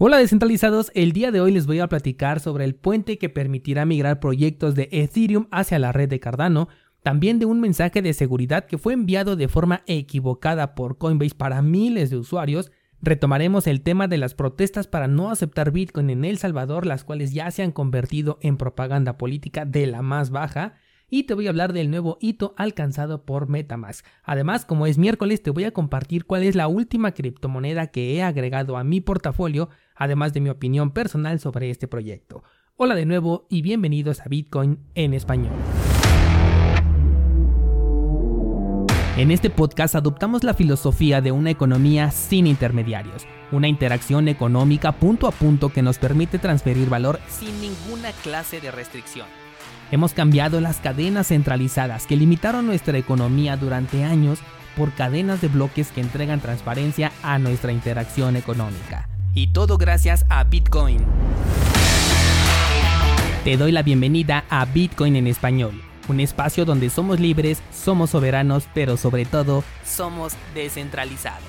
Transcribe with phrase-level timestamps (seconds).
[0.00, 3.84] Hola descentralizados, el día de hoy les voy a platicar sobre el puente que permitirá
[3.84, 6.68] migrar proyectos de Ethereum hacia la red de Cardano,
[7.02, 11.62] también de un mensaje de seguridad que fue enviado de forma equivocada por Coinbase para
[11.62, 12.70] miles de usuarios,
[13.02, 17.32] retomaremos el tema de las protestas para no aceptar Bitcoin en El Salvador, las cuales
[17.32, 20.74] ya se han convertido en propaganda política de la más baja,
[21.10, 24.04] y te voy a hablar del nuevo hito alcanzado por Metamask.
[24.22, 28.22] Además, como es miércoles, te voy a compartir cuál es la última criptomoneda que he
[28.22, 32.42] agregado a mi portafolio, además de mi opinión personal sobre este proyecto.
[32.76, 35.52] Hola de nuevo y bienvenidos a Bitcoin en español.
[39.16, 45.26] En este podcast adoptamos la filosofía de una economía sin intermediarios, una interacción económica punto
[45.26, 49.26] a punto que nos permite transferir valor sin ninguna clase de restricción.
[49.90, 54.38] Hemos cambiado las cadenas centralizadas que limitaron nuestra economía durante años
[54.76, 59.08] por cadenas de bloques que entregan transparencia a nuestra interacción económica.
[59.38, 60.98] Y todo gracias a Bitcoin.
[63.44, 68.68] Te doy la bienvenida a Bitcoin en español, un espacio donde somos libres, somos soberanos,
[68.74, 71.44] pero sobre todo somos descentralizados.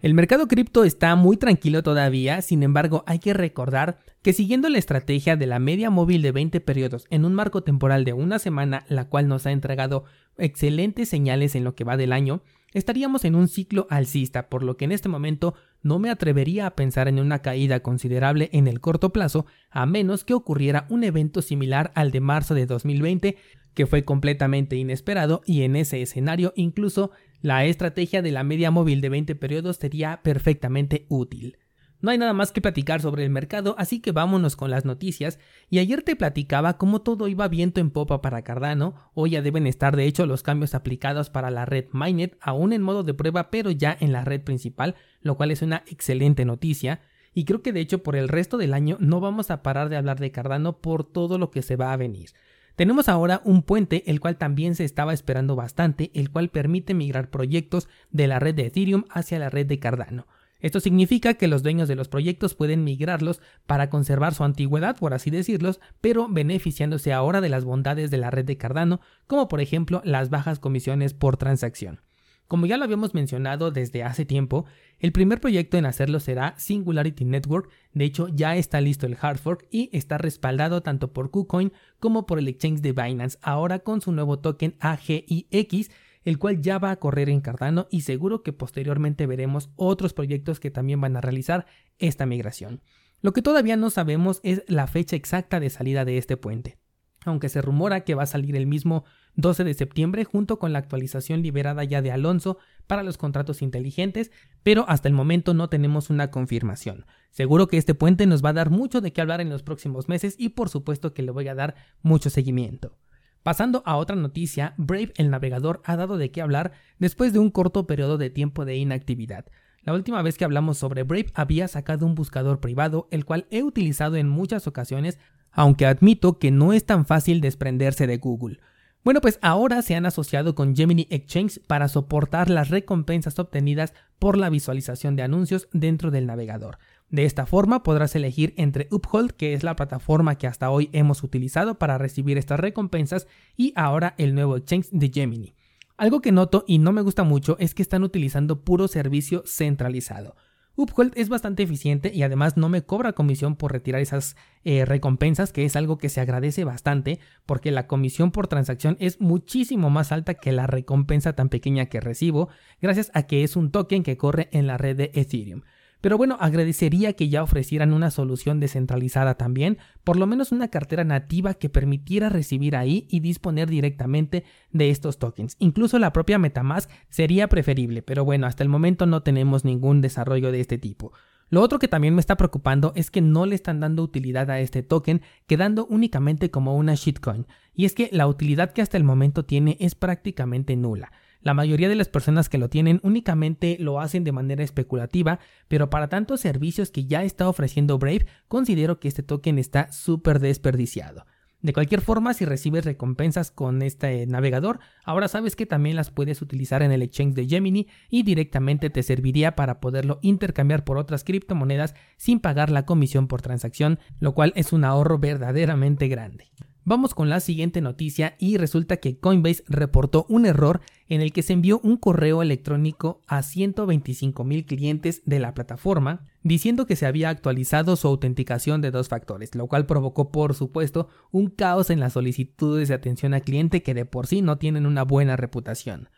[0.00, 4.78] El mercado cripto está muy tranquilo todavía, sin embargo hay que recordar que siguiendo la
[4.78, 8.86] estrategia de la media móvil de 20 periodos en un marco temporal de una semana,
[8.88, 10.04] la cual nos ha entregado
[10.38, 12.40] excelentes señales en lo que va del año,
[12.72, 16.76] estaríamos en un ciclo alcista, por lo que en este momento no me atrevería a
[16.76, 21.42] pensar en una caída considerable en el corto plazo, a menos que ocurriera un evento
[21.42, 23.36] similar al de marzo de 2020,
[23.74, 29.00] que fue completamente inesperado y en ese escenario incluso la estrategia de la media móvil
[29.00, 31.58] de 20 periodos sería perfectamente útil.
[32.02, 35.38] No hay nada más que platicar sobre el mercado, así que vámonos con las noticias.
[35.70, 38.94] Y ayer te platicaba cómo todo iba viento en popa para Cardano.
[39.14, 42.82] Hoy ya deben estar de hecho los cambios aplicados para la red Mainnet, aún en
[42.82, 47.02] modo de prueba, pero ya en la red principal, lo cual es una excelente noticia.
[47.34, 49.96] Y creo que de hecho por el resto del año no vamos a parar de
[49.96, 52.30] hablar de Cardano por todo lo que se va a venir.
[52.74, 57.30] Tenemos ahora un puente, el cual también se estaba esperando bastante, el cual permite migrar
[57.30, 60.26] proyectos de la red de Ethereum hacia la red de Cardano.
[60.62, 65.12] Esto significa que los dueños de los proyectos pueden migrarlos para conservar su antigüedad, por
[65.12, 69.60] así decirlos, pero beneficiándose ahora de las bondades de la red de Cardano, como por
[69.60, 72.00] ejemplo las bajas comisiones por transacción.
[72.46, 74.66] Como ya lo habíamos mencionado desde hace tiempo,
[75.00, 79.38] el primer proyecto en hacerlo será Singularity Network, de hecho ya está listo el hard
[79.38, 84.00] fork y está respaldado tanto por KuCoin como por el exchange de Binance, ahora con
[84.00, 85.90] su nuevo token AGIX,
[86.24, 90.60] el cual ya va a correr en Cardano y seguro que posteriormente veremos otros proyectos
[90.60, 91.66] que también van a realizar
[91.98, 92.82] esta migración.
[93.20, 96.78] Lo que todavía no sabemos es la fecha exacta de salida de este puente
[97.24, 99.04] aunque se rumora que va a salir el mismo
[99.36, 104.30] 12 de septiembre junto con la actualización liberada ya de Alonso para los contratos inteligentes,
[104.62, 107.06] pero hasta el momento no tenemos una confirmación.
[107.30, 110.08] Seguro que este puente nos va a dar mucho de qué hablar en los próximos
[110.08, 112.98] meses y por supuesto que le voy a dar mucho seguimiento.
[113.42, 117.50] Pasando a otra noticia, Brave el navegador ha dado de qué hablar después de un
[117.50, 119.46] corto periodo de tiempo de inactividad.
[119.82, 123.64] La última vez que hablamos sobre Brave había sacado un buscador privado, el cual he
[123.64, 125.18] utilizado en muchas ocasiones
[125.52, 128.58] aunque admito que no es tan fácil desprenderse de Google.
[129.04, 134.38] Bueno, pues ahora se han asociado con Gemini Exchange para soportar las recompensas obtenidas por
[134.38, 136.78] la visualización de anuncios dentro del navegador.
[137.12, 141.22] De esta forma podrás elegir entre Uphold, que es la plataforma que hasta hoy hemos
[141.22, 145.54] utilizado para recibir estas recompensas, y ahora el nuevo exchange de Gemini.
[145.98, 150.36] Algo que noto y no me gusta mucho es que están utilizando puro servicio centralizado.
[150.74, 154.34] Uphold es bastante eficiente y además no me cobra comisión por retirar esas
[154.64, 159.20] eh, recompensas, que es algo que se agradece bastante porque la comisión por transacción es
[159.20, 162.48] muchísimo más alta que la recompensa tan pequeña que recibo,
[162.80, 165.60] gracias a que es un token que corre en la red de Ethereum.
[166.02, 171.04] Pero bueno, agradecería que ya ofrecieran una solución descentralizada también, por lo menos una cartera
[171.04, 175.54] nativa que permitiera recibir ahí y disponer directamente de estos tokens.
[175.60, 180.50] Incluso la propia Metamask sería preferible, pero bueno, hasta el momento no tenemos ningún desarrollo
[180.50, 181.12] de este tipo.
[181.50, 184.58] Lo otro que también me está preocupando es que no le están dando utilidad a
[184.58, 187.46] este token, quedando únicamente como una shitcoin.
[187.74, 191.12] Y es que la utilidad que hasta el momento tiene es prácticamente nula.
[191.42, 195.90] La mayoría de las personas que lo tienen únicamente lo hacen de manera especulativa, pero
[195.90, 201.26] para tantos servicios que ya está ofreciendo Brave, considero que este token está súper desperdiciado.
[201.62, 206.42] De cualquier forma, si recibes recompensas con este navegador, ahora sabes que también las puedes
[206.42, 211.22] utilizar en el exchange de Gemini y directamente te serviría para poderlo intercambiar por otras
[211.22, 216.50] criptomonedas sin pagar la comisión por transacción, lo cual es un ahorro verdaderamente grande.
[216.84, 221.42] Vamos con la siguiente noticia y resulta que Coinbase reportó un error en el que
[221.42, 227.06] se envió un correo electrónico a 125 mil clientes de la plataforma diciendo que se
[227.06, 232.00] había actualizado su autenticación de dos factores, lo cual provocó por supuesto un caos en
[232.00, 236.08] las solicitudes de atención al cliente que de por sí no tienen una buena reputación.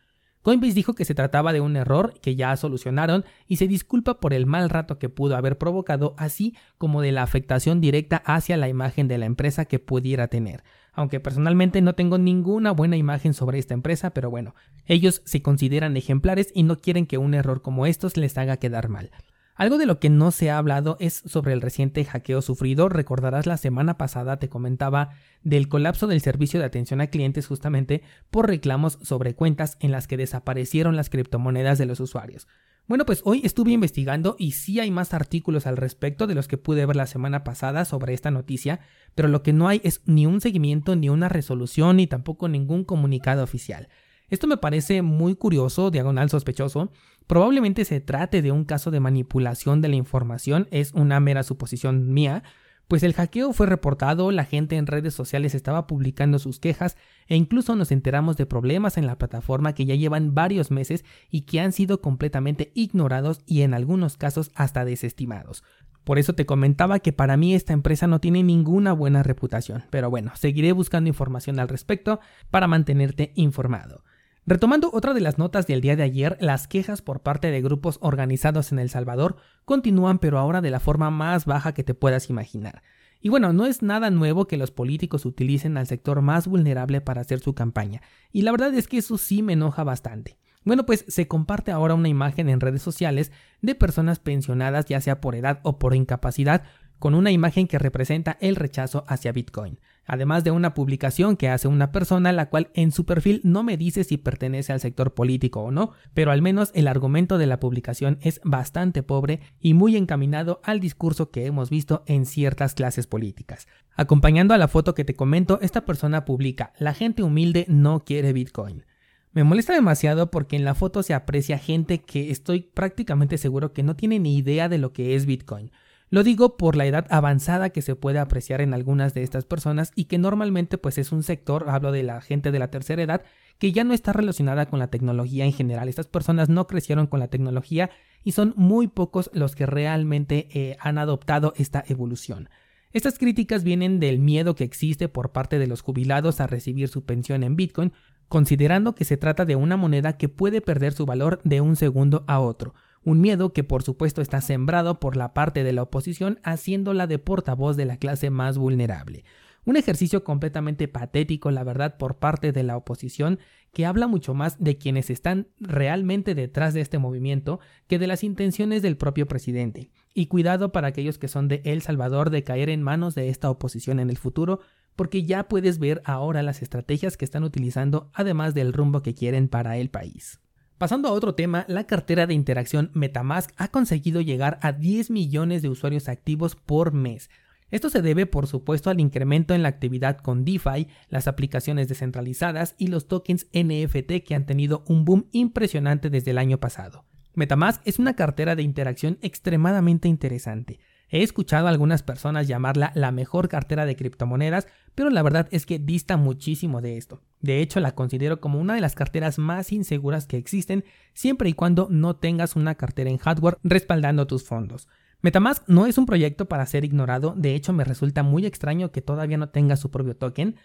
[0.44, 4.35] Coinbase dijo que se trataba de un error que ya solucionaron y se disculpa por
[4.35, 8.69] el mal rato que pudo haber provocado, así como de la afectación directa hacia la
[8.69, 10.62] imagen de la empresa que pudiera tener.
[10.93, 14.55] Aunque personalmente no tengo ninguna buena imagen sobre esta empresa, pero bueno,
[14.85, 18.91] ellos se consideran ejemplares y no quieren que un error como estos les haga quedar
[18.91, 19.12] mal.
[19.56, 22.89] Algo de lo que no se ha hablado es sobre el reciente hackeo sufrido.
[22.89, 25.11] Recordarás la semana pasada te comentaba
[25.43, 30.09] del colapso del servicio de atención a clientes justamente por reclamos sobre cuentas en las
[30.09, 32.49] que desaparecieron las criptomonedas de los usuarios.
[32.89, 36.59] Bueno, pues hoy estuve investigando y sí hay más artículos al respecto de los que
[36.59, 38.81] pude ver la semana pasada sobre esta noticia,
[39.15, 42.85] pero lo que no hay es ni un seguimiento, ni una resolución, ni tampoco ningún
[42.85, 43.89] comunicado oficial.
[44.35, 46.91] Esto me parece muy curioso, diagonal sospechoso.
[47.29, 52.13] Probablemente se trate de un caso de manipulación de la información, es una mera suposición
[52.13, 52.43] mía,
[52.89, 56.97] pues el hackeo fue reportado, la gente en redes sociales estaba publicando sus quejas
[57.29, 61.43] e incluso nos enteramos de problemas en la plataforma que ya llevan varios meses y
[61.43, 65.63] que han sido completamente ignorados y en algunos casos hasta desestimados.
[66.03, 70.11] Por eso te comentaba que para mí esta empresa no tiene ninguna buena reputación, pero
[70.11, 72.19] bueno, seguiré buscando información al respecto
[72.51, 74.03] para mantenerte informado.
[74.46, 77.99] Retomando otra de las notas del día de ayer, las quejas por parte de grupos
[78.02, 82.29] organizados en El Salvador continúan pero ahora de la forma más baja que te puedas
[82.29, 82.82] imaginar.
[83.23, 87.23] Y bueno, no es nada nuevo que los políticos utilicen al sector más vulnerable para
[87.23, 88.02] hacer su campaña,
[88.32, 90.37] y la verdad es que eso sí me enoja bastante.
[90.62, 93.32] Bueno, pues se comparte ahora una imagen en redes sociales
[93.62, 96.64] de personas pensionadas ya sea por edad o por incapacidad
[97.05, 101.69] con una imagen que representa el rechazo hacia Bitcoin, además de una publicación que hace
[101.69, 105.61] una persona la cual en su perfil no me dice si pertenece al sector político
[105.61, 109.99] o no, pero al menos el argumento de la publicación es bastante pobre y muy
[109.99, 113.69] encaminado al discurso que hemos visto en ciertas clases políticas.
[113.97, 118.33] Acompañando a la foto que te comento, esta persona publica, la gente humilde no quiere
[118.33, 118.87] Bitcoin.
[119.33, 123.83] Me molesta demasiado porque en la foto se aprecia gente que estoy prácticamente seguro que
[123.83, 125.71] no tiene ni idea de lo que es Bitcoin.
[126.11, 129.91] Lo digo por la edad avanzada que se puede apreciar en algunas de estas personas
[129.97, 133.23] y que normalmente pues es un sector, hablo de la gente de la tercera edad,
[133.59, 135.89] que ya no está relacionada con la tecnología en general.
[135.89, 137.91] Estas personas no crecieron con la tecnología
[138.23, 142.49] y son muy pocos los que realmente eh, han adoptado esta evolución.
[142.93, 147.05] Estas críticas vienen del miedo que existe por parte de los jubilados a recibir su
[147.05, 147.93] pensión en Bitcoin,
[148.29, 152.25] considerando que se trata de una moneda que puede perder su valor de un segundo
[152.29, 152.75] a otro
[153.05, 157.19] un miedo que por supuesto está sembrado por la parte de la oposición haciéndola de
[157.19, 159.25] portavoz de la clase más vulnerable.
[159.67, 163.39] Un ejercicio completamente patético, la verdad, por parte de la oposición,
[163.73, 168.25] que habla mucho más de quienes están realmente detrás de este movimiento que de las
[168.25, 169.91] intenciones del propio presidente.
[170.12, 173.51] Y cuidado para aquellos que son de El Salvador de caer en manos de esta
[173.51, 174.61] oposición en el futuro,
[174.97, 179.49] porque ya puedes ver ahora las estrategias que están utilizando, además del rumbo que quieren
[179.49, 180.44] para el país.
[180.79, 185.62] Pasando a otro tema, la cartera de interacción Metamask ha conseguido llegar a 10 millones
[185.62, 187.31] de usuarios activos por mes.
[187.71, 192.75] Esto se debe, por supuesto, al incremento en la actividad con DeFi, las aplicaciones descentralizadas
[192.76, 197.05] y los tokens NFT que han tenido un boom impresionante desde el año pasado.
[197.35, 200.81] Metamask es una cartera de interacción extremadamente interesante.
[201.15, 204.67] He escuchado a algunas personas llamarla la mejor cartera de criptomonedas,
[204.97, 207.21] pero la verdad es que dista muchísimo de esto.
[207.41, 211.53] De hecho, la considero como una de las carteras más inseguras que existen, siempre y
[211.53, 214.89] cuando no tengas una cartera en hardware respaldando tus fondos.
[215.23, 219.01] Metamask no es un proyecto para ser ignorado, de hecho me resulta muy extraño que
[219.01, 220.56] todavía no tenga su propio token,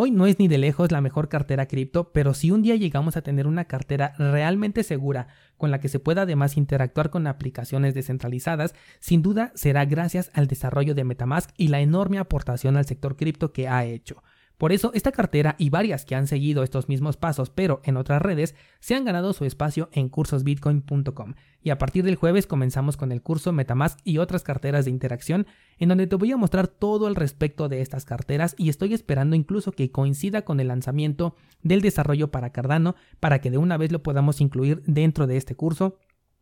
[0.00, 3.16] Hoy no es ni de lejos la mejor cartera cripto, pero si un día llegamos
[3.16, 5.26] a tener una cartera realmente segura
[5.56, 10.46] con la que se pueda además interactuar con aplicaciones descentralizadas, sin duda será gracias al
[10.46, 14.22] desarrollo de Metamask y la enorme aportación al sector cripto que ha hecho.
[14.58, 18.20] Por eso, esta cartera y varias que han seguido estos mismos pasos, pero en otras
[18.20, 21.34] redes, se han ganado su espacio en cursosbitcoin.com.
[21.62, 25.46] Y a partir del jueves comenzamos con el curso Metamask y otras carteras de interacción,
[25.78, 29.36] en donde te voy a mostrar todo al respecto de estas carteras y estoy esperando
[29.36, 33.92] incluso que coincida con el lanzamiento del desarrollo para Cardano para que de una vez
[33.92, 35.98] lo podamos incluir dentro de este curso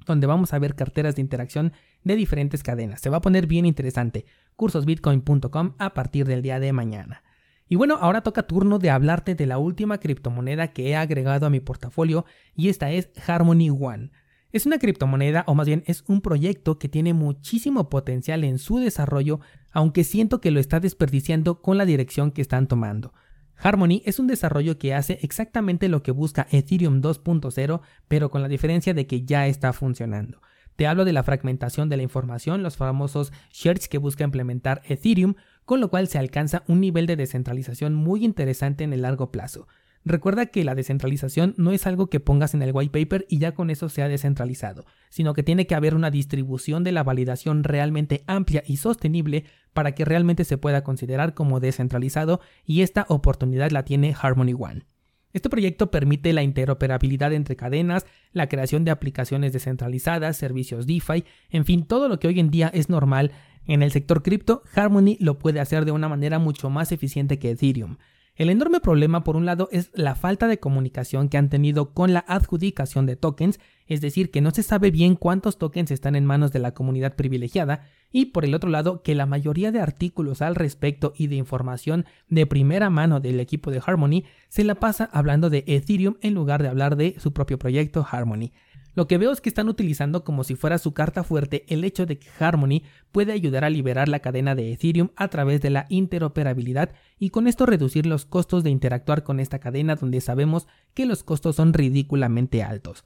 [0.07, 1.73] donde vamos a ver carteras de interacción
[2.05, 3.01] de diferentes cadenas.
[3.01, 4.25] Se va a poner bien interesante.
[4.57, 7.23] cursosbitcoin.com a partir del día de mañana.
[7.69, 11.51] Y bueno, ahora toca turno de hablarte de la última criptomoneda que he agregado a
[11.51, 14.11] mi portafolio y esta es Harmony One.
[14.53, 18.79] Es una criptomoneda, o más bien es un proyecto que tiene muchísimo potencial en su
[18.79, 19.41] desarrollo,
[19.73, 23.13] aunque siento que lo está desperdiciando con la dirección que están tomando.
[23.59, 28.49] Harmony es un desarrollo que hace exactamente lo que busca Ethereum 2.0, pero con la
[28.49, 30.41] diferencia de que ya está funcionando.
[30.77, 35.35] Te hablo de la fragmentación de la información, los famosos shards que busca implementar Ethereum,
[35.67, 39.69] con lo cual se alcanza un nivel de descentralización muy interesante en el largo plazo.
[40.07, 43.53] Recuerda que la descentralización no es algo que pongas en el white paper y ya
[43.53, 48.23] con eso sea descentralizado, sino que tiene que haber una distribución de la validación realmente
[48.29, 53.85] amplia y sostenible para que realmente se pueda considerar como descentralizado y esta oportunidad la
[53.85, 54.87] tiene Harmony One.
[55.37, 61.67] Este proyecto permite la interoperabilidad entre cadenas, la creación de aplicaciones descentralizadas, servicios DeFi, en
[61.67, 63.33] fin, todo lo que hoy en día es normal
[63.67, 67.51] en el sector cripto, Harmony lo puede hacer de una manera mucho más eficiente que
[67.51, 67.99] Ethereum.
[68.37, 72.13] El enorme problema, por un lado, es la falta de comunicación que han tenido con
[72.13, 76.27] la adjudicación de tokens, es decir, que no se sabe bien cuántos tokens están en
[76.27, 80.43] manos de la comunidad privilegiada, y por el otro lado, que la mayoría de artículos
[80.43, 85.09] al respecto y de información de primera mano del equipo de Harmony se la pasa
[85.13, 88.53] hablando de Ethereum en lugar de hablar de su propio proyecto Harmony.
[88.97, 92.07] Lo que veo es que están utilizando como si fuera su carta fuerte el hecho
[92.07, 95.85] de que Harmony puede ayudar a liberar la cadena de Ethereum a través de la
[95.91, 101.05] interoperabilidad y con esto reducir los costos de interactuar con esta cadena donde sabemos que
[101.05, 103.05] los costos son ridículamente altos.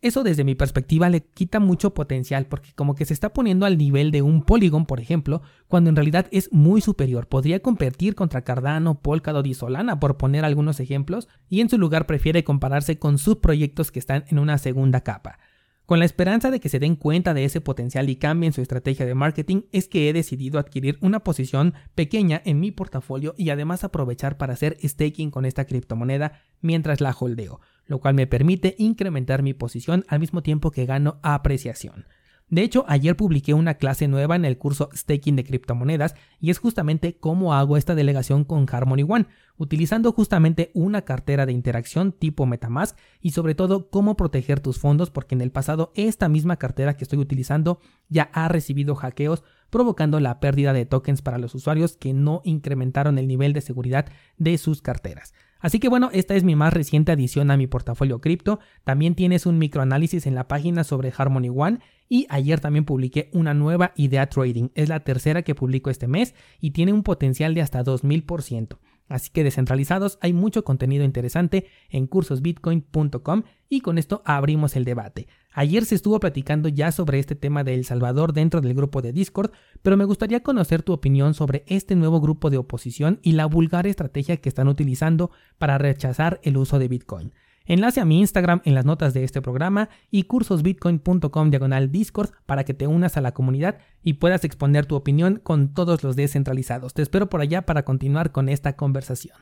[0.00, 3.76] Eso desde mi perspectiva le quita mucho potencial porque como que se está poniendo al
[3.76, 7.26] nivel de un Polygon, por ejemplo, cuando en realidad es muy superior.
[7.26, 12.06] Podría competir contra Cardano, Polkadot y Solana, por poner algunos ejemplos, y en su lugar
[12.06, 15.40] prefiere compararse con sus proyectos que están en una segunda capa.
[15.84, 19.04] Con la esperanza de que se den cuenta de ese potencial y cambien su estrategia
[19.04, 23.82] de marketing, es que he decidido adquirir una posición pequeña en mi portafolio y además
[23.82, 29.42] aprovechar para hacer staking con esta criptomoneda mientras la holdeo lo cual me permite incrementar
[29.42, 32.06] mi posición al mismo tiempo que gano apreciación.
[32.50, 36.58] De hecho, ayer publiqué una clase nueva en el curso Staking de criptomonedas y es
[36.58, 39.26] justamente cómo hago esta delegación con Harmony One,
[39.58, 45.10] utilizando justamente una cartera de interacción tipo Metamask y sobre todo cómo proteger tus fondos
[45.10, 50.20] porque en el pasado esta misma cartera que estoy utilizando ya ha recibido hackeos provocando
[50.20, 54.06] la pérdida de tokens para los usuarios que no incrementaron el nivel de seguridad
[54.36, 55.34] de sus carteras.
[55.60, 58.60] Así que bueno, esta es mi más reciente adición a mi portafolio cripto.
[58.84, 63.54] También tienes un microanálisis en la página sobre Harmony One y ayer también publiqué una
[63.54, 64.68] nueva idea trading.
[64.74, 68.78] Es la tercera que publico este mes y tiene un potencial de hasta 2000%.
[69.08, 75.26] Así que descentralizados hay mucho contenido interesante en cursosbitcoin.com y con esto abrimos el debate.
[75.52, 79.12] Ayer se estuvo platicando ya sobre este tema de El Salvador dentro del grupo de
[79.12, 79.50] Discord,
[79.82, 83.86] pero me gustaría conocer tu opinión sobre este nuevo grupo de oposición y la vulgar
[83.86, 87.32] estrategia que están utilizando para rechazar el uso de Bitcoin.
[87.68, 92.64] Enlace a mi Instagram en las notas de este programa y cursosbitcoin.com diagonal Discord para
[92.64, 96.94] que te unas a la comunidad y puedas exponer tu opinión con todos los descentralizados.
[96.94, 99.36] Te espero por allá para continuar con esta conversación.